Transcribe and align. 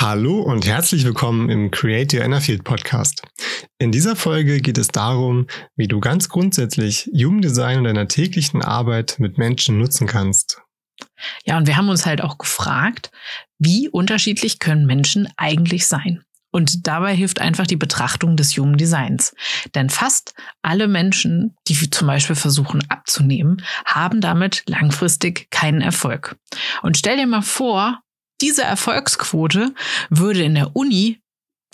Hallo 0.00 0.42
und 0.42 0.64
herzlich 0.64 1.04
willkommen 1.04 1.50
im 1.50 1.72
Create 1.72 2.14
Your 2.14 2.22
Inner 2.22 2.40
Field 2.40 2.62
Podcast. 2.62 3.22
In 3.80 3.90
dieser 3.90 4.14
Folge 4.14 4.60
geht 4.60 4.78
es 4.78 4.86
darum, 4.86 5.48
wie 5.74 5.88
du 5.88 5.98
ganz 5.98 6.28
grundsätzlich 6.28 7.10
Jugenddesign 7.12 7.78
in 7.78 7.84
deiner 7.84 8.06
täglichen 8.06 8.62
Arbeit 8.62 9.16
mit 9.18 9.38
Menschen 9.38 9.76
nutzen 9.76 10.06
kannst. 10.06 10.62
Ja, 11.44 11.58
und 11.58 11.66
wir 11.66 11.76
haben 11.76 11.88
uns 11.88 12.06
halt 12.06 12.20
auch 12.20 12.38
gefragt, 12.38 13.10
wie 13.58 13.88
unterschiedlich 13.88 14.60
können 14.60 14.86
Menschen 14.86 15.28
eigentlich 15.36 15.88
sein? 15.88 16.22
Und 16.52 16.86
dabei 16.86 17.16
hilft 17.16 17.40
einfach 17.40 17.66
die 17.66 17.74
Betrachtung 17.74 18.36
des 18.36 18.56
Human 18.56 18.76
Designs. 18.76 19.34
Denn 19.74 19.90
fast 19.90 20.32
alle 20.62 20.86
Menschen, 20.86 21.56
die 21.66 21.74
zum 21.90 22.06
Beispiel 22.06 22.36
versuchen 22.36 22.88
abzunehmen, 22.88 23.64
haben 23.84 24.20
damit 24.20 24.62
langfristig 24.68 25.50
keinen 25.50 25.80
Erfolg. 25.80 26.36
Und 26.82 26.96
stell 26.96 27.16
dir 27.16 27.26
mal 27.26 27.42
vor, 27.42 27.98
diese 28.40 28.62
Erfolgsquote 28.62 29.74
würde 30.10 30.42
in 30.42 30.54
der 30.54 30.76
Uni 30.76 31.20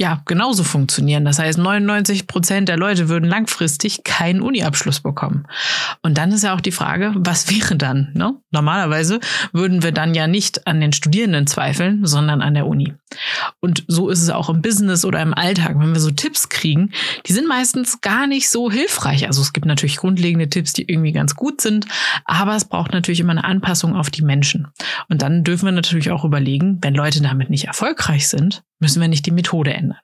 ja, 0.00 0.22
genauso 0.24 0.64
funktionieren. 0.64 1.24
Das 1.24 1.38
heißt, 1.38 1.56
99 1.56 2.26
Prozent 2.26 2.68
der 2.68 2.76
Leute 2.76 3.08
würden 3.08 3.28
langfristig 3.28 4.02
keinen 4.02 4.40
Uni-Abschluss 4.40 4.98
bekommen. 5.00 5.46
Und 6.02 6.18
dann 6.18 6.32
ist 6.32 6.42
ja 6.42 6.52
auch 6.52 6.60
die 6.60 6.72
Frage, 6.72 7.12
was 7.16 7.48
wäre 7.48 7.76
dann? 7.76 8.10
Ne? 8.14 8.34
Normalerweise 8.50 9.20
würden 9.52 9.84
wir 9.84 9.92
dann 9.92 10.14
ja 10.14 10.26
nicht 10.26 10.66
an 10.66 10.80
den 10.80 10.92
Studierenden 10.92 11.46
zweifeln, 11.46 12.04
sondern 12.06 12.42
an 12.42 12.54
der 12.54 12.66
Uni. 12.66 12.92
Und 13.60 13.84
so 13.86 14.08
ist 14.08 14.20
es 14.20 14.30
auch 14.30 14.50
im 14.50 14.62
Business 14.62 15.04
oder 15.04 15.22
im 15.22 15.32
Alltag, 15.32 15.76
wenn 15.78 15.92
wir 15.92 16.00
so 16.00 16.10
Tipps 16.10 16.48
kriegen, 16.48 16.90
die 17.26 17.32
sind 17.32 17.46
meistens 17.46 18.00
gar 18.00 18.26
nicht 18.26 18.50
so 18.50 18.72
hilfreich. 18.72 19.28
Also 19.28 19.42
es 19.42 19.52
gibt 19.52 19.66
natürlich 19.66 19.98
grundlegende 19.98 20.48
Tipps, 20.48 20.72
die 20.72 20.90
irgendwie 20.90 21.12
ganz 21.12 21.36
gut 21.36 21.60
sind, 21.60 21.86
aber 22.24 22.56
es 22.56 22.64
braucht 22.64 22.92
natürlich 22.92 23.20
immer 23.20 23.30
eine 23.30 23.44
Anpassung 23.44 23.94
auf 23.94 24.10
die 24.10 24.22
Menschen. 24.22 24.66
Und 25.08 25.22
dann 25.22 25.44
dürfen 25.44 25.66
wir 25.66 25.72
natürlich 25.72 26.10
auch 26.10 26.24
überlegen, 26.24 26.78
wenn 26.82 26.94
Leute 26.94 27.22
damit 27.22 27.48
nicht 27.48 27.66
erfolgreich 27.66 28.26
sind, 28.28 28.64
müssen 28.84 29.00
wir 29.00 29.08
nicht 29.08 29.24
die 29.24 29.30
Methode 29.30 29.72
ändern. 29.72 29.98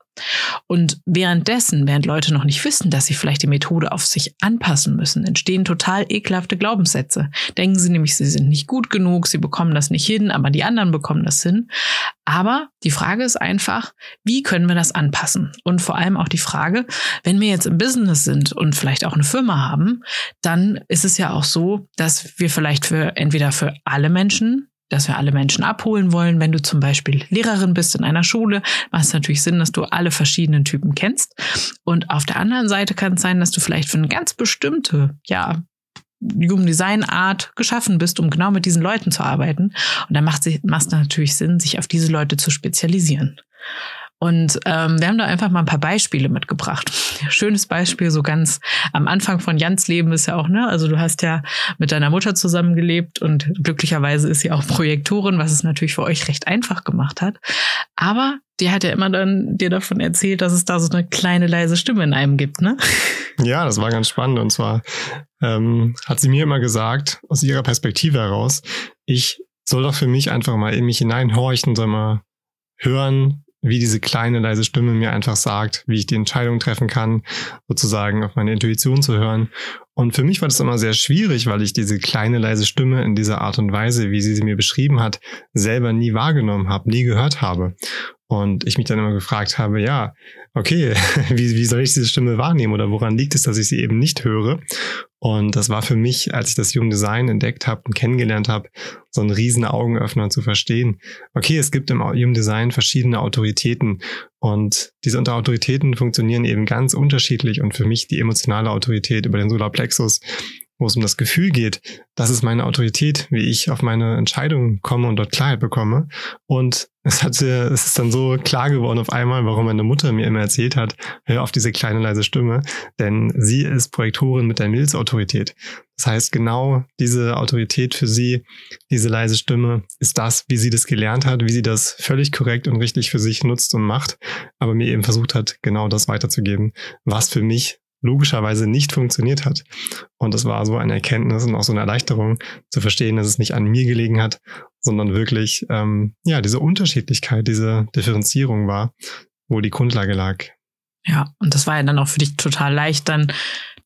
Und 0.66 1.00
währenddessen, 1.04 1.86
während 1.86 2.06
Leute 2.06 2.32
noch 2.32 2.44
nicht 2.44 2.64
wissen, 2.64 2.90
dass 2.90 3.06
sie 3.06 3.14
vielleicht 3.14 3.42
die 3.42 3.46
Methode 3.46 3.92
auf 3.92 4.06
sich 4.06 4.34
anpassen 4.40 4.96
müssen, 4.96 5.24
entstehen 5.24 5.64
total 5.64 6.06
ekelhafte 6.08 6.56
Glaubenssätze. 6.56 7.30
Denken 7.58 7.78
sie 7.78 7.90
nämlich, 7.90 8.16
sie 8.16 8.26
sind 8.26 8.48
nicht 8.48 8.66
gut 8.66 8.88
genug, 8.88 9.26
sie 9.26 9.38
bekommen 9.38 9.74
das 9.74 9.90
nicht 9.90 10.06
hin, 10.06 10.30
aber 10.30 10.50
die 10.50 10.64
anderen 10.64 10.92
bekommen 10.92 11.24
das 11.24 11.42
hin. 11.42 11.68
Aber 12.24 12.68
die 12.82 12.90
Frage 12.90 13.24
ist 13.24 13.40
einfach, 13.40 13.92
wie 14.24 14.42
können 14.42 14.68
wir 14.68 14.74
das 14.74 14.92
anpassen? 14.92 15.52
Und 15.64 15.82
vor 15.82 15.96
allem 15.96 16.16
auch 16.16 16.28
die 16.28 16.38
Frage, 16.38 16.86
wenn 17.22 17.40
wir 17.40 17.48
jetzt 17.48 17.66
im 17.66 17.76
Business 17.76 18.24
sind 18.24 18.52
und 18.52 18.74
vielleicht 18.74 19.04
auch 19.04 19.14
eine 19.14 19.24
Firma 19.24 19.68
haben, 19.68 20.02
dann 20.40 20.80
ist 20.88 21.04
es 21.04 21.18
ja 21.18 21.32
auch 21.32 21.44
so, 21.44 21.88
dass 21.96 22.38
wir 22.38 22.48
vielleicht 22.48 22.86
für 22.86 23.16
entweder 23.16 23.52
für 23.52 23.74
alle 23.84 24.10
Menschen 24.10 24.69
dass 24.90 25.08
wir 25.08 25.16
alle 25.16 25.32
Menschen 25.32 25.64
abholen 25.64 26.12
wollen. 26.12 26.40
Wenn 26.40 26.52
du 26.52 26.60
zum 26.60 26.80
Beispiel 26.80 27.24
Lehrerin 27.30 27.72
bist 27.72 27.94
in 27.94 28.04
einer 28.04 28.24
Schule, 28.24 28.60
macht 28.90 29.04
es 29.04 29.12
natürlich 29.14 29.42
Sinn, 29.42 29.58
dass 29.58 29.72
du 29.72 29.84
alle 29.84 30.10
verschiedenen 30.10 30.64
Typen 30.64 30.94
kennst. 30.94 31.34
Und 31.84 32.10
auf 32.10 32.26
der 32.26 32.36
anderen 32.36 32.68
Seite 32.68 32.94
kann 32.94 33.14
es 33.14 33.22
sein, 33.22 33.40
dass 33.40 33.52
du 33.52 33.60
vielleicht 33.60 33.88
für 33.88 33.98
eine 33.98 34.08
ganz 34.08 34.34
bestimmte, 34.34 35.16
ja, 35.24 35.62
Human 36.22 36.66
Design 36.66 37.02
Art 37.02 37.52
geschaffen 37.56 37.96
bist, 37.96 38.20
um 38.20 38.28
genau 38.28 38.50
mit 38.50 38.66
diesen 38.66 38.82
Leuten 38.82 39.10
zu 39.10 39.22
arbeiten. 39.22 39.72
Und 40.08 40.14
dann 40.14 40.24
macht 40.24 40.46
es 40.46 40.90
natürlich 40.90 41.34
Sinn, 41.34 41.60
sich 41.60 41.78
auf 41.78 41.88
diese 41.88 42.12
Leute 42.12 42.36
zu 42.36 42.50
spezialisieren. 42.50 43.40
Und 44.22 44.60
ähm, 44.66 45.00
wir 45.00 45.08
haben 45.08 45.16
da 45.16 45.24
einfach 45.24 45.48
mal 45.48 45.60
ein 45.60 45.64
paar 45.64 45.78
Beispiele 45.78 46.28
mitgebracht. 46.28 46.92
Schönes 47.30 47.66
Beispiel, 47.66 48.10
so 48.10 48.22
ganz 48.22 48.60
am 48.92 49.08
Anfang 49.08 49.40
von 49.40 49.56
Jans 49.56 49.88
Leben 49.88 50.12
ist 50.12 50.26
ja 50.26 50.36
auch, 50.36 50.46
ne, 50.46 50.68
also 50.68 50.88
du 50.88 50.98
hast 50.98 51.22
ja 51.22 51.42
mit 51.78 51.90
deiner 51.90 52.10
Mutter 52.10 52.34
zusammengelebt 52.34 53.22
und 53.22 53.50
glücklicherweise 53.62 54.28
ist 54.28 54.40
sie 54.40 54.52
auch 54.52 54.66
Projektorin, 54.66 55.38
was 55.38 55.52
es 55.52 55.62
natürlich 55.62 55.94
für 55.94 56.02
euch 56.02 56.28
recht 56.28 56.46
einfach 56.48 56.84
gemacht 56.84 57.22
hat. 57.22 57.38
Aber 57.96 58.38
die 58.60 58.70
hat 58.70 58.84
ja 58.84 58.90
immer 58.90 59.08
dann 59.08 59.56
dir 59.56 59.70
davon 59.70 60.00
erzählt, 60.00 60.42
dass 60.42 60.52
es 60.52 60.66
da 60.66 60.78
so 60.78 60.92
eine 60.92 61.06
kleine 61.08 61.46
leise 61.46 61.78
Stimme 61.78 62.04
in 62.04 62.12
einem 62.12 62.36
gibt, 62.36 62.60
ne? 62.60 62.76
Ja, 63.42 63.64
das 63.64 63.80
war 63.80 63.88
ganz 63.88 64.10
spannend. 64.10 64.38
Und 64.38 64.50
zwar 64.50 64.82
ähm, 65.40 65.96
hat 66.04 66.20
sie 66.20 66.28
mir 66.28 66.42
immer 66.42 66.60
gesagt, 66.60 67.22
aus 67.30 67.42
ihrer 67.42 67.62
Perspektive 67.62 68.18
heraus, 68.18 68.60
ich 69.06 69.42
soll 69.64 69.82
doch 69.82 69.94
für 69.94 70.08
mich 70.08 70.30
einfach 70.30 70.56
mal 70.56 70.74
in 70.74 70.84
mich 70.84 70.98
hineinhorchen, 70.98 71.74
soll 71.74 71.86
mal 71.86 72.20
hören, 72.76 73.44
wie 73.62 73.78
diese 73.78 74.00
kleine, 74.00 74.38
leise 74.38 74.64
Stimme 74.64 74.92
mir 74.92 75.12
einfach 75.12 75.36
sagt, 75.36 75.84
wie 75.86 75.96
ich 75.96 76.06
die 76.06 76.14
Entscheidung 76.14 76.58
treffen 76.58 76.88
kann, 76.88 77.22
sozusagen 77.68 78.24
auf 78.24 78.34
meine 78.36 78.52
Intuition 78.52 79.02
zu 79.02 79.18
hören. 79.18 79.50
Und 79.94 80.14
für 80.14 80.24
mich 80.24 80.40
war 80.40 80.48
das 80.48 80.60
immer 80.60 80.78
sehr 80.78 80.94
schwierig, 80.94 81.46
weil 81.46 81.60
ich 81.60 81.72
diese 81.72 81.98
kleine, 81.98 82.38
leise 82.38 82.64
Stimme 82.64 83.04
in 83.04 83.14
dieser 83.14 83.40
Art 83.40 83.58
und 83.58 83.70
Weise, 83.70 84.10
wie 84.10 84.22
sie 84.22 84.34
sie 84.34 84.44
mir 84.44 84.56
beschrieben 84.56 85.00
hat, 85.00 85.20
selber 85.52 85.92
nie 85.92 86.14
wahrgenommen 86.14 86.68
habe, 86.68 86.90
nie 86.90 87.02
gehört 87.02 87.42
habe. 87.42 87.74
Und 88.26 88.66
ich 88.66 88.78
mich 88.78 88.86
dann 88.86 88.98
immer 88.98 89.12
gefragt 89.12 89.58
habe, 89.58 89.80
ja, 89.80 90.14
okay, 90.54 90.94
wie, 91.28 91.56
wie 91.56 91.64
soll 91.64 91.80
ich 91.80 91.92
diese 91.92 92.06
Stimme 92.06 92.38
wahrnehmen 92.38 92.72
oder 92.72 92.90
woran 92.90 93.18
liegt 93.18 93.34
es, 93.34 93.42
dass 93.42 93.58
ich 93.58 93.68
sie 93.68 93.80
eben 93.80 93.98
nicht 93.98 94.24
höre? 94.24 94.60
Und 95.22 95.54
das 95.54 95.68
war 95.68 95.82
für 95.82 95.96
mich, 95.96 96.34
als 96.34 96.48
ich 96.48 96.54
das 96.54 96.74
Human 96.74 96.88
Design 96.88 97.28
entdeckt 97.28 97.66
habe 97.66 97.82
und 97.84 97.94
kennengelernt 97.94 98.48
habe, 98.48 98.70
so 99.10 99.20
ein 99.20 99.30
riesen 99.30 99.66
Augenöffner 99.66 100.30
zu 100.30 100.40
verstehen. 100.40 100.98
Okay, 101.34 101.58
es 101.58 101.70
gibt 101.70 101.90
im 101.90 102.02
Human 102.02 102.32
Design 102.32 102.70
verschiedene 102.70 103.20
Autoritäten 103.20 104.00
und 104.38 104.94
diese 105.04 105.20
Autoritäten 105.20 105.94
funktionieren 105.94 106.46
eben 106.46 106.64
ganz 106.64 106.94
unterschiedlich 106.94 107.60
und 107.60 107.74
für 107.74 107.84
mich 107.84 108.08
die 108.08 108.18
emotionale 108.18 108.70
Autorität 108.70 109.26
über 109.26 109.36
den 109.36 109.50
Solarplexus 109.50 110.20
wo 110.80 110.86
es 110.86 110.96
um 110.96 111.02
das 111.02 111.16
Gefühl 111.16 111.50
geht, 111.50 111.80
das 112.16 112.30
ist 112.30 112.42
meine 112.42 112.64
Autorität, 112.64 113.28
wie 113.30 113.48
ich 113.48 113.70
auf 113.70 113.82
meine 113.82 114.16
Entscheidungen 114.16 114.80
komme 114.82 115.06
und 115.06 115.16
dort 115.16 115.30
Klarheit 115.30 115.60
bekomme. 115.60 116.08
Und 116.46 116.88
es 117.02 117.22
hatte, 117.22 117.70
es 117.72 117.86
ist 117.86 117.98
dann 117.98 118.10
so 118.10 118.36
klar 118.42 118.70
geworden 118.70 118.98
auf 118.98 119.10
einmal, 119.10 119.44
warum 119.44 119.66
meine 119.66 119.82
Mutter 119.82 120.12
mir 120.12 120.26
immer 120.26 120.40
erzählt 120.40 120.76
hat, 120.76 120.96
hör 121.24 121.42
auf 121.42 121.52
diese 121.52 121.70
kleine 121.70 122.00
leise 122.00 122.22
Stimme, 122.22 122.62
denn 122.98 123.32
sie 123.36 123.62
ist 123.62 123.90
Projektorin 123.90 124.46
mit 124.46 124.58
der 124.58 124.68
Milzautorität. 124.68 125.54
Das 125.96 126.06
heißt, 126.06 126.32
genau 126.32 126.84
diese 126.98 127.36
Autorität 127.36 127.94
für 127.94 128.06
sie, 128.06 128.44
diese 128.90 129.08
leise 129.08 129.36
Stimme, 129.36 129.84
ist 129.98 130.16
das, 130.16 130.44
wie 130.48 130.56
sie 130.56 130.70
das 130.70 130.86
gelernt 130.86 131.26
hat, 131.26 131.42
wie 131.44 131.52
sie 131.52 131.62
das 131.62 131.92
völlig 131.98 132.32
korrekt 132.32 132.68
und 132.68 132.76
richtig 132.76 133.10
für 133.10 133.18
sich 133.18 133.44
nutzt 133.44 133.74
und 133.74 133.82
macht, 133.82 134.18
aber 134.58 134.74
mir 134.74 134.88
eben 134.88 135.02
versucht 135.02 135.34
hat, 135.34 135.56
genau 135.62 135.88
das 135.88 136.08
weiterzugeben, 136.08 136.72
was 137.04 137.28
für 137.28 137.42
mich 137.42 137.80
logischerweise 138.02 138.66
nicht 138.66 138.92
funktioniert 138.92 139.44
hat. 139.44 139.62
Und 140.18 140.34
es 140.34 140.44
war 140.44 140.64
so 140.66 140.76
eine 140.76 140.94
Erkenntnis 140.94 141.44
und 141.44 141.54
auch 141.54 141.62
so 141.62 141.72
eine 141.72 141.80
Erleichterung 141.80 142.38
zu 142.70 142.80
verstehen, 142.80 143.16
dass 143.16 143.26
es 143.26 143.38
nicht 143.38 143.54
an 143.54 143.64
mir 143.64 143.84
gelegen 143.84 144.22
hat, 144.22 144.40
sondern 144.80 145.12
wirklich 145.12 145.66
ähm, 145.68 146.14
ja 146.24 146.40
diese 146.40 146.60
Unterschiedlichkeit, 146.60 147.46
diese 147.46 147.86
Differenzierung 147.94 148.66
war, 148.66 148.94
wo 149.48 149.60
die 149.60 149.70
Grundlage 149.70 150.14
lag. 150.14 150.44
Ja, 151.06 151.32
und 151.38 151.54
das 151.54 151.66
war 151.66 151.76
ja 151.76 151.82
dann 151.82 151.98
auch 151.98 152.08
für 152.08 152.18
dich 152.18 152.36
total 152.36 152.74
leicht, 152.74 153.08
dann 153.08 153.32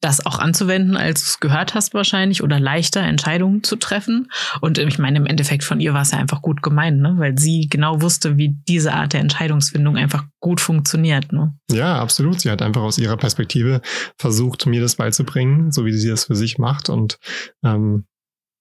das 0.05 0.25
auch 0.27 0.39
anzuwenden, 0.39 0.97
als 0.97 1.23
du 1.23 1.27
es 1.29 1.41
gehört 1.41 1.75
hast 1.75 1.95
wahrscheinlich, 1.95 2.43
oder 2.43 2.61
leichter 2.61 3.01
Entscheidungen 3.01 3.63
zu 3.63 3.77
treffen. 3.77 4.31
Und 4.61 4.77
ich 4.77 4.99
meine, 4.99 5.17
im 5.17 5.27
Endeffekt 5.27 5.65
von 5.65 5.81
ihr 5.81 5.95
war 5.95 6.03
es 6.03 6.11
ja 6.11 6.19
einfach 6.19 6.43
gut 6.43 6.63
gemeint, 6.63 7.01
ne? 7.01 7.15
weil 7.17 7.39
sie 7.39 7.69
genau 7.71 8.03
wusste, 8.03 8.37
wie 8.37 8.55
diese 8.69 8.93
Art 8.93 9.15
der 9.15 9.21
Entscheidungsfindung 9.21 9.97
einfach 9.97 10.25
gut 10.41 10.61
funktioniert. 10.61 11.33
Ne? 11.33 11.57
Ja, 11.71 11.99
absolut. 11.99 12.41
Sie 12.41 12.51
hat 12.51 12.61
einfach 12.61 12.83
aus 12.83 12.99
ihrer 12.99 13.17
Perspektive 13.17 13.81
versucht, 14.19 14.67
mir 14.67 14.83
das 14.83 14.97
beizubringen, 14.97 15.73
so 15.73 15.87
wie 15.87 15.93
sie 15.93 16.11
das 16.11 16.27
für 16.27 16.37
sich 16.37 16.59
macht 16.59 16.91
und 16.91 17.19
ähm, 17.65 18.05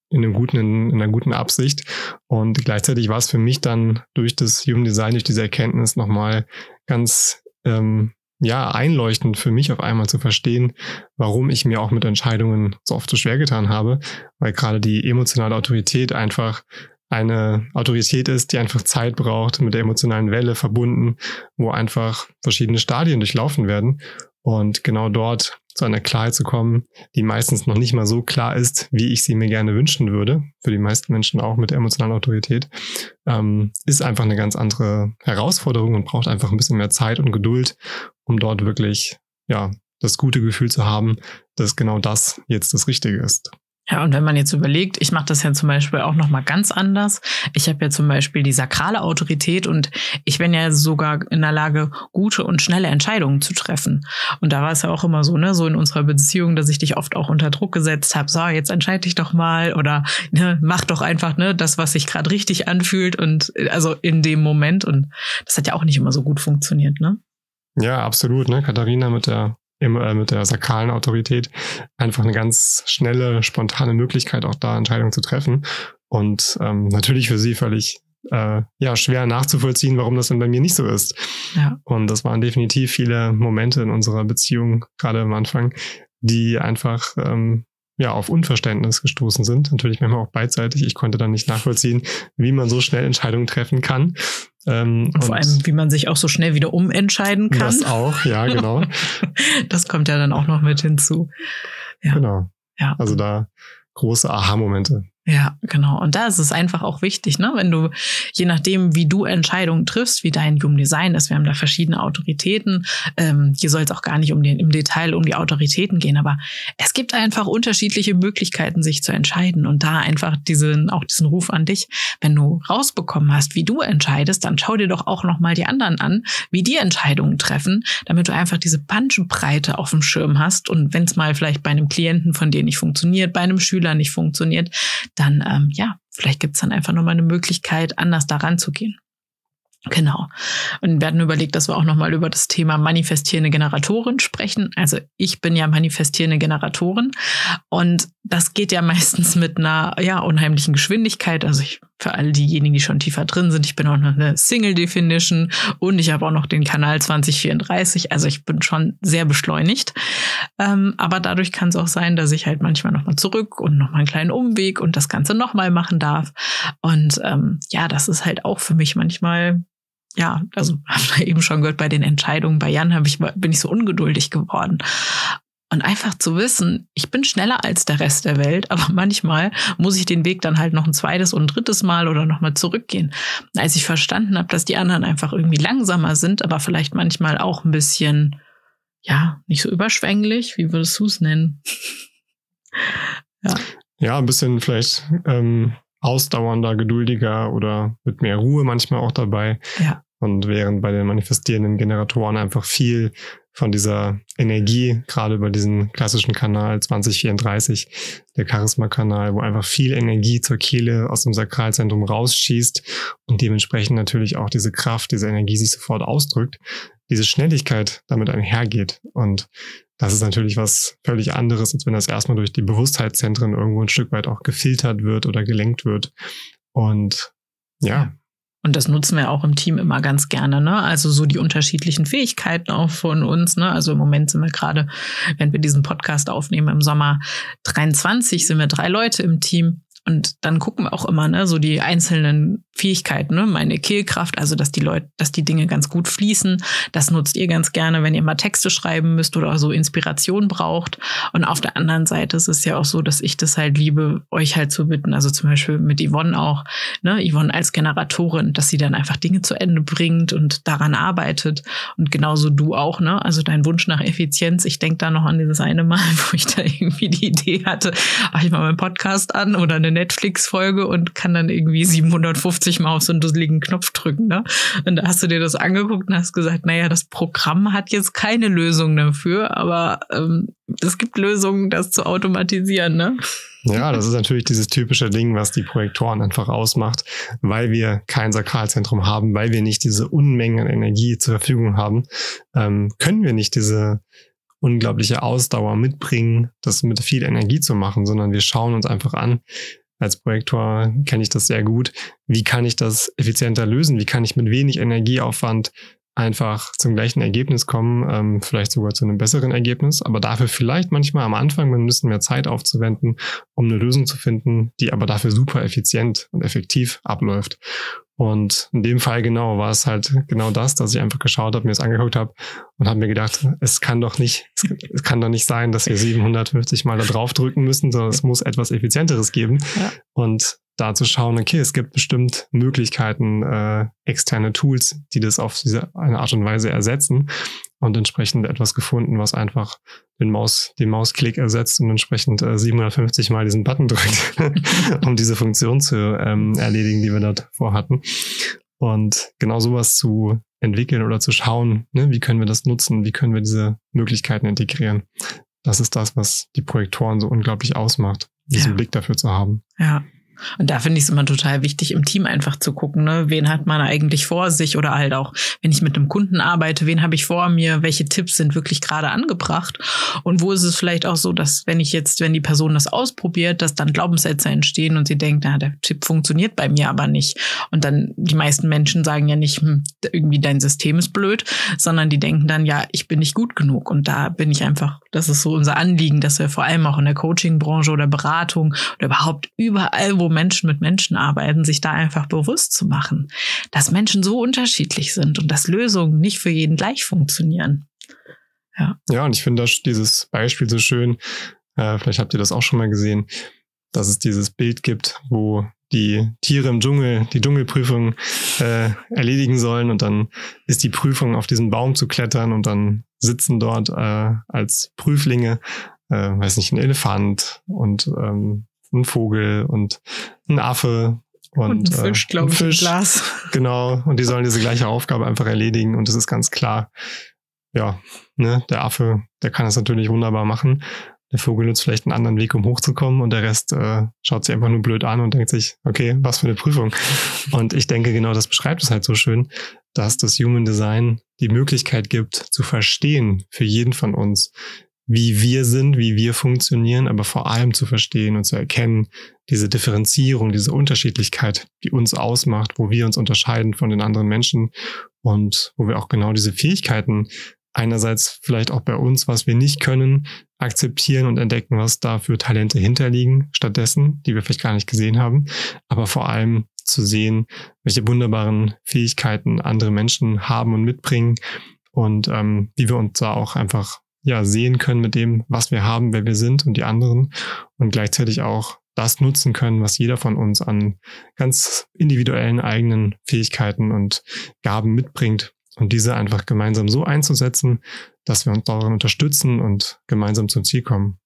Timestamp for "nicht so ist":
80.62-81.16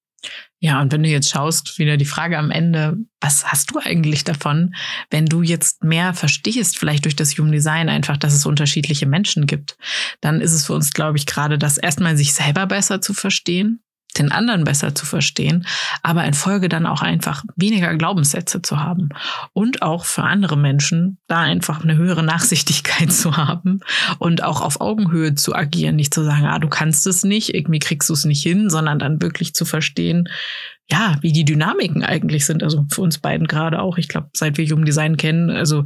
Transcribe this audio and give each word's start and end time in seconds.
Ja, 0.60 0.82
und 0.82 0.92
wenn 0.92 1.04
du 1.04 1.10
jetzt 1.10 1.30
schaust, 1.30 1.78
wieder 1.78 1.98
die 1.98 2.06
Frage 2.06 2.38
am 2.38 2.50
Ende, 2.50 2.98
was 3.22 3.46
hast 3.46 3.72
du 3.72 3.80
eigentlich 3.80 4.24
davon, 4.24 4.74
wenn 5.12 5.28
du 5.28 5.44
jetzt 5.44 5.84
mehr 5.84 6.16
verstehst, 6.16 6.80
vielleicht 6.80 7.06
durch 7.06 7.16
das 7.16 7.38
Human 7.38 7.52
Design 7.52 7.90
einfach, 7.90 8.18
dass 8.18 8.34
es 8.34 8.46
unterschiedliche 8.46 9.06
Menschen 9.06 9.46
gibt, 9.46 9.78
dann 10.20 10.42
ist 10.42 10.54
es 10.54 10.66
für 10.66 10.74
uns, 10.74 10.94
glaube 10.94 11.18
ich, 11.18 11.28
gerade 11.28 11.60
das 11.60 11.78
erstmal 11.78 12.18
sich 12.18 12.34
selber 12.34 12.66
besser 12.66 13.02
zu 13.02 13.14
verstehen, 13.14 13.84
den 14.20 14.32
anderen 14.32 14.64
besser 14.64 14.96
zu 14.96 15.06
verstehen, 15.06 15.66
aber 16.04 16.24
in 16.26 16.34
Folge 16.34 16.70
dann 16.70 16.86
auch 16.86 17.02
einfach 17.02 17.44
weniger 17.56 17.96
Glaubenssätze 17.96 18.62
zu 18.62 18.80
haben 18.80 19.10
und 19.54 19.82
auch 19.82 20.06
für 20.06 20.24
andere 20.24 20.58
Menschen 20.58 21.18
da 21.28 21.40
einfach 21.40 21.84
eine 21.84 21.96
höhere 21.96 22.24
Nachsichtigkeit 22.24 23.12
zu 23.14 23.38
haben 23.38 23.80
und 24.20 24.44
auch 24.44 24.62
auf 24.62 24.82
Augenhöhe 24.82 25.36
zu 25.36 25.56
agieren, 25.56 25.96
nicht 25.96 26.14
zu 26.14 26.24
sagen, 26.24 26.46
ah, 26.46 26.60
du 26.60 26.68
kannst 26.68 27.08
es 27.08 27.24
nicht, 27.24 27.54
irgendwie 27.54 27.80
kriegst 27.80 28.10
du 28.10 28.14
es 28.14 28.26
nicht 28.26 28.44
hin, 28.44 28.70
sondern 28.70 29.00
dann 29.00 29.22
wirklich 29.22 29.54
zu 29.54 29.66
verstehen, 29.66 30.28
ja, 30.90 31.18
wie 31.22 31.34
die 31.34 31.44
Dynamiken 31.44 32.04
eigentlich 32.04 32.46
sind. 32.46 32.64
Also 32.64 32.86
für 32.90 33.02
uns 33.02 33.18
beiden 33.18 33.48
gerade 33.48 33.82
auch. 33.82 33.98
Ich 33.98 34.08
glaube, 34.08 34.30
seit 34.34 34.58
wir 34.58 34.66
Human 34.66 34.86
Design 34.86 35.18
kennen, 35.18 35.50
also 35.50 35.84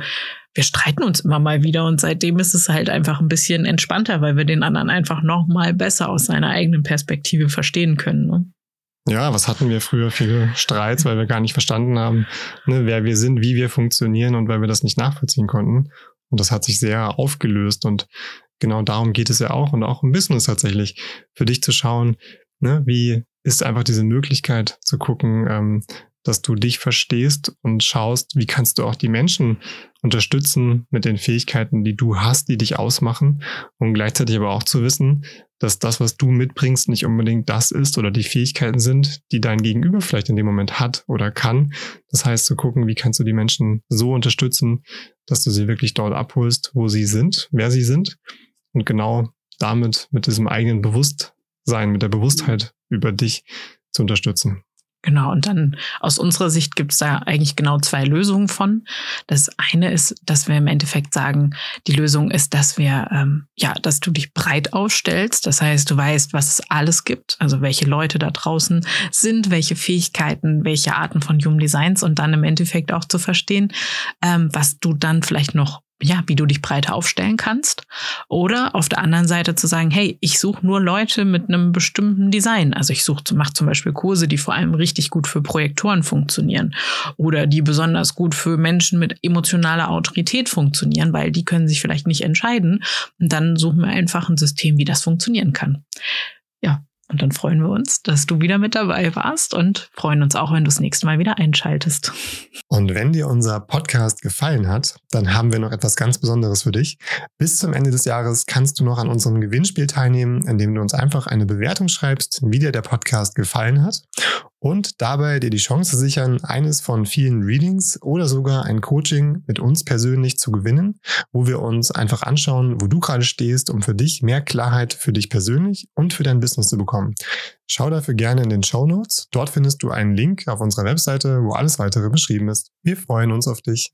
wir 0.54 0.64
streiten 0.64 1.04
uns 1.04 1.22
immer 1.22 1.40
mal 1.40 1.64
wieder 1.64 1.86
und 1.86 2.02
seitdem 2.02 2.38
ist 2.40 2.54
es 2.54 2.68
halt 2.68 2.90
einfach 2.90 3.22
ein 3.22 3.28
bisschen 3.28 3.66
entspannter, 3.66 4.22
weil 4.22 4.36
wir 4.36 4.46
den 4.46 4.64
anderen 4.64 4.90
einfach 4.90 5.22
noch 5.22 5.48
mal 5.48 5.74
besser 5.74 6.10
aus 6.10 6.26
seiner 6.26 6.50
eigenen 6.50 6.84
Perspektive 6.84 7.50
verstehen 7.50 7.96
können. 7.98 8.28
Ne? 8.28 8.46
Ja, 9.08 9.34
was 9.34 9.48
hatten 9.48 9.70
wir 9.70 9.82
früher 9.82 10.12
viele 10.12 10.52
Streits, 10.56 11.06
weil 11.06 11.18
wir 11.18 11.26
gar 11.26 11.40
nicht 11.40 11.54
verstanden 11.54 11.98
haben, 11.98 12.28
ne, 12.66 12.86
wer 12.86 13.04
wir 13.04 13.18
sind, 13.18 13.42
wie 13.42 13.56
wir 13.56 13.70
funktionieren 13.70 14.36
und 14.36 14.48
weil 14.48 14.62
wir 14.62 14.68
das 14.68 14.84
nicht 14.84 14.98
nachvollziehen 14.98 15.48
konnten. 15.48 15.90
Und 16.30 16.40
das 16.40 16.52
hat 16.52 16.64
sich 16.64 16.80
sehr 16.80 17.18
aufgelöst 17.18 17.86
und 17.86 18.08
genau 18.60 18.84
darum 18.84 19.14
geht 19.14 19.30
es 19.30 19.40
ja 19.40 19.52
auch 19.52 19.74
und 19.74 19.84
auch 19.84 20.04
im 20.04 20.12
Business 20.12 20.46
tatsächlich, 20.46 21.02
für 21.34 21.46
dich 21.46 21.64
zu 21.64 21.72
schauen, 21.72 22.18
ne, 22.60 22.84
wie 22.86 23.24
ist 23.44 23.64
einfach 23.64 23.84
diese 23.84 24.04
Möglichkeit 24.04 24.78
zu 24.82 24.98
gucken, 24.98 25.48
ähm, 25.50 25.84
dass 26.24 26.42
du 26.42 26.56
dich 26.56 26.80
verstehst 26.80 27.56
und 27.62 27.84
schaust, 27.84 28.36
wie 28.36 28.46
kannst 28.46 28.78
du 28.78 28.86
auch 28.86 28.96
die 28.96 29.10
Menschen 29.10 29.58
unterstützen 30.02 30.88
mit 30.90 31.06
den 31.06 31.18
Fähigkeiten, 31.18 31.84
die 31.84 31.96
du 31.96 32.18
hast, 32.18 32.48
die 32.50 32.58
dich 32.58 32.78
ausmachen 32.78 33.44
und 33.78 33.94
gleichzeitig 33.94 34.36
aber 34.36 34.52
auch 34.52 34.64
zu 34.64 34.82
wissen, 34.84 35.26
dass 35.60 35.78
das, 35.78 36.00
was 36.00 36.18
du 36.18 36.28
mitbringst, 36.28 36.90
nicht 36.90 37.06
unbedingt 37.06 37.48
das 37.50 37.70
ist 37.70 37.98
oder 37.98 38.10
die 38.10 38.24
Fähigkeiten 38.24 38.80
sind, 38.80 39.22
die 39.32 39.40
dein 39.40 39.62
Gegenüber 39.62 40.02
vielleicht 40.02 40.30
in 40.30 40.36
dem 40.36 40.48
Moment 40.48 40.80
hat 40.80 41.04
oder 41.08 41.32
kann. 41.32 41.74
Das 42.10 42.26
heißt, 42.26 42.46
zu 42.46 42.56
gucken, 42.56 42.88
wie 42.88 42.96
kannst 42.96 43.20
du 43.20 43.24
die 43.24 43.34
Menschen 43.34 43.84
so 43.90 44.14
unterstützen, 44.14 44.84
dass 45.28 45.44
du 45.44 45.52
sie 45.52 45.68
wirklich 45.68 45.94
dort 45.94 46.14
abholst, 46.14 46.72
wo 46.74 46.88
sie 46.88 47.06
sind, 47.06 47.48
wer 47.52 47.70
sie 47.70 47.84
sind 47.84 48.18
und 48.74 48.86
genau 48.86 49.30
damit 49.60 50.08
mit 50.12 50.26
diesem 50.26 50.48
eigenen 50.48 50.82
Bewusstsein, 50.82 51.92
mit 51.92 52.02
der 52.02 52.10
Bewusstheit 52.10 52.74
über 52.90 53.12
dich 53.12 53.44
zu 53.92 54.02
unterstützen. 54.02 54.64
Genau, 55.04 55.32
und 55.32 55.48
dann 55.48 55.78
aus 56.00 56.20
unserer 56.20 56.52
Sicht 56.52 56.76
gibt 56.76 56.92
es 56.92 57.00
da 57.00 57.18
eigentlich 57.18 57.56
genau 57.56 57.80
zwei 57.80 58.04
Lösungen 58.04 58.48
von. 58.48 58.86
Das 59.26 59.50
eine 59.58 59.92
ist, 59.92 60.16
dass 60.24 60.48
wir 60.48 60.56
im 60.58 60.68
Endeffekt 60.68 61.14
sagen, 61.14 61.56
die 61.88 61.94
Lösung 61.94 62.30
ist, 62.30 62.54
dass 62.54 62.78
wir, 62.78 63.08
ähm, 63.12 63.48
ja, 63.56 63.74
dass 63.82 64.00
du 64.00 64.12
dich 64.12 64.34
breit 64.34 64.74
aufstellst. 64.74 65.48
Das 65.48 65.60
heißt, 65.62 65.90
du 65.90 65.98
weißt, 65.98 66.34
was 66.34 66.50
es 66.50 66.70
alles 66.70 67.04
gibt, 67.04 67.36
also 67.40 67.62
welche 67.62 67.86
Leute 67.86 68.20
da 68.20 68.30
draußen 68.30 68.86
sind, 69.10 69.50
welche 69.50 69.76
Fähigkeiten, 69.76 70.64
welche 70.66 70.96
Arten 70.96 71.22
von 71.22 71.40
Human 71.40 71.60
Designs 71.60 72.04
und 72.04 72.20
dann 72.20 72.34
im 72.34 72.44
Endeffekt 72.44 72.92
auch 72.92 73.06
zu 73.06 73.18
verstehen, 73.18 73.74
ähm, 74.22 74.50
was 74.54 74.78
du 74.80 74.94
dann 74.94 75.24
vielleicht 75.24 75.56
noch 75.56 75.82
ja, 76.02 76.24
wie 76.28 76.36
du 76.36 76.46
dich 76.46 76.62
breiter 76.62 76.96
aufstellen 76.96 77.38
kannst. 77.38 77.84
Oder 78.28 78.76
auf 78.76 78.90
der 78.90 79.00
anderen 79.00 79.28
Seite 79.28 79.56
zu 79.56 79.68
sagen, 79.68 79.92
hey, 79.92 80.18
ich 80.22 80.40
suche 80.40 80.66
nur 80.66 80.82
Leute 80.82 81.26
mit 81.26 81.48
einem 81.48 81.72
bestimmten 81.72 82.32
Design. 82.32 82.74
Also 82.74 82.94
ich 82.94 83.04
suche, 83.04 83.24
mache 83.34 83.54
zum 83.54 83.68
Beispiel 83.68 83.94
Kurse, 83.94 84.28
die 84.28 84.38
vor 84.38 84.54
allem 84.54 84.74
richtig 84.74 85.10
gut 85.10 85.28
für 85.28 85.42
Projektoren 85.42 86.04
funktionieren 86.04 86.76
oder 87.18 87.48
die 87.48 87.62
besonders 87.62 88.16
gut 88.16 88.36
für 88.36 88.58
Menschen 88.58 89.00
mit 89.00 89.18
emotionaler 89.22 89.90
Autorität 89.90 90.50
funktionieren, 90.50 91.14
weil 91.14 91.32
die 91.32 91.46
können 91.46 91.68
sich 91.68 91.82
vielleicht 91.82 92.08
nicht 92.08 92.22
entscheiden. 92.22 92.84
Und 93.20 93.32
dann 93.32 93.56
suchen 93.56 93.80
wir 93.80 93.88
einfach 93.88 94.30
ein 94.30 94.38
System, 94.38 94.78
wie 94.78 94.86
das 94.86 95.04
funktionieren 95.04 95.54
kann. 95.54 95.84
Ja, 96.62 96.84
Und 97.12 97.22
dann 97.22 97.32
freuen 97.32 97.62
wir 97.62 97.70
uns, 97.70 98.02
dass 98.02 98.26
du 98.26 98.40
wieder 98.40 98.58
mit 98.58 98.74
dabei 98.74 99.14
warst 99.16 99.54
und 99.54 99.90
freuen 99.94 100.24
uns 100.24 100.36
auch, 100.36 100.52
wenn 100.52 100.64
du 100.64 100.70
das 100.70 100.80
nächste 100.80 101.06
Mal 101.06 101.20
wieder 101.20 101.38
einschaltest. 101.38 102.14
Und 102.68 102.94
wenn 102.94 103.12
dir 103.12 103.28
unser 103.28 103.60
Podcast 103.60 104.22
gefallen 104.22 104.68
hat, 104.68 104.96
dann 105.12 105.34
haben 105.34 105.52
wir 105.52 105.60
noch 105.60 105.74
etwas 105.74 105.98
ganz 105.98 106.20
Besonderes 106.20 106.64
für 106.64 106.72
dich. 106.72 106.98
Bis 107.38 107.58
zum 107.58 107.74
Ende 107.74 107.92
des 107.92 108.06
Jahres 108.06 108.46
kannst 108.46 108.80
du 108.80 108.86
noch 108.86 108.98
an 108.98 109.10
unserem 109.10 109.42
Gewinnspiel 109.42 109.88
teilnehmen, 109.88 110.48
indem 110.48 110.74
du 110.74 110.82
uns 110.82 110.94
einfach 110.94 111.28
eine 111.28 111.46
Bewertung 111.46 111.90
schreibst, 111.90 112.42
wie 112.46 112.60
dir 112.60 112.72
der 112.72 112.82
Podcast 112.82 113.36
gefallen 113.36 113.84
hat 113.84 114.04
und 114.62 115.02
dabei 115.02 115.40
dir 115.40 115.50
die 115.50 115.58
Chance 115.58 115.98
sichern, 115.98 116.40
eines 116.44 116.82
von 116.82 117.06
vielen 117.08 117.42
Readings 117.42 118.00
oder 118.02 118.28
sogar 118.28 118.66
ein 118.66 118.80
Coaching 118.80 119.44
mit 119.48 119.60
uns 119.60 119.84
persönlich 119.84 120.38
zu 120.38 120.52
gewinnen, 120.52 121.00
wo 121.32 121.48
wir 121.48 121.62
uns 121.62 121.90
einfach 121.90 122.22
anschauen, 122.22 122.80
wo 122.80 122.86
du 122.86 123.00
gerade 123.00 123.24
stehst, 123.24 123.72
um 123.72 123.82
für 123.82 123.96
dich 123.96 124.22
mehr 124.22 124.42
Klarheit 124.42 124.94
für 124.94 125.14
dich 125.14 125.30
persönlich 125.30 125.88
und 125.96 126.14
für 126.14 126.24
dein 126.24 126.40
Business 126.40 126.70
zu 126.70 126.78
bekommen. 126.78 127.16
Schau 127.66 127.90
dafür 127.90 128.14
gerne 128.14 128.44
in 128.44 128.50
den 128.50 128.64
Show 128.64 128.86
Notes. 128.86 129.28
Dort 129.32 129.50
findest 129.50 129.82
du 129.82 129.90
einen 129.90 130.16
Link 130.16 130.48
auf 130.48 130.62
unserer 130.62 130.86
Webseite, 130.86 131.42
wo 131.44 131.54
alles 131.54 131.80
weitere 131.80 132.10
beschrieben 132.10 132.48
ist. 132.48 132.70
Wir 132.84 132.98
freuen 132.98 133.32
uns 133.32 133.48
auf 133.48 133.62
dich. 133.62 133.92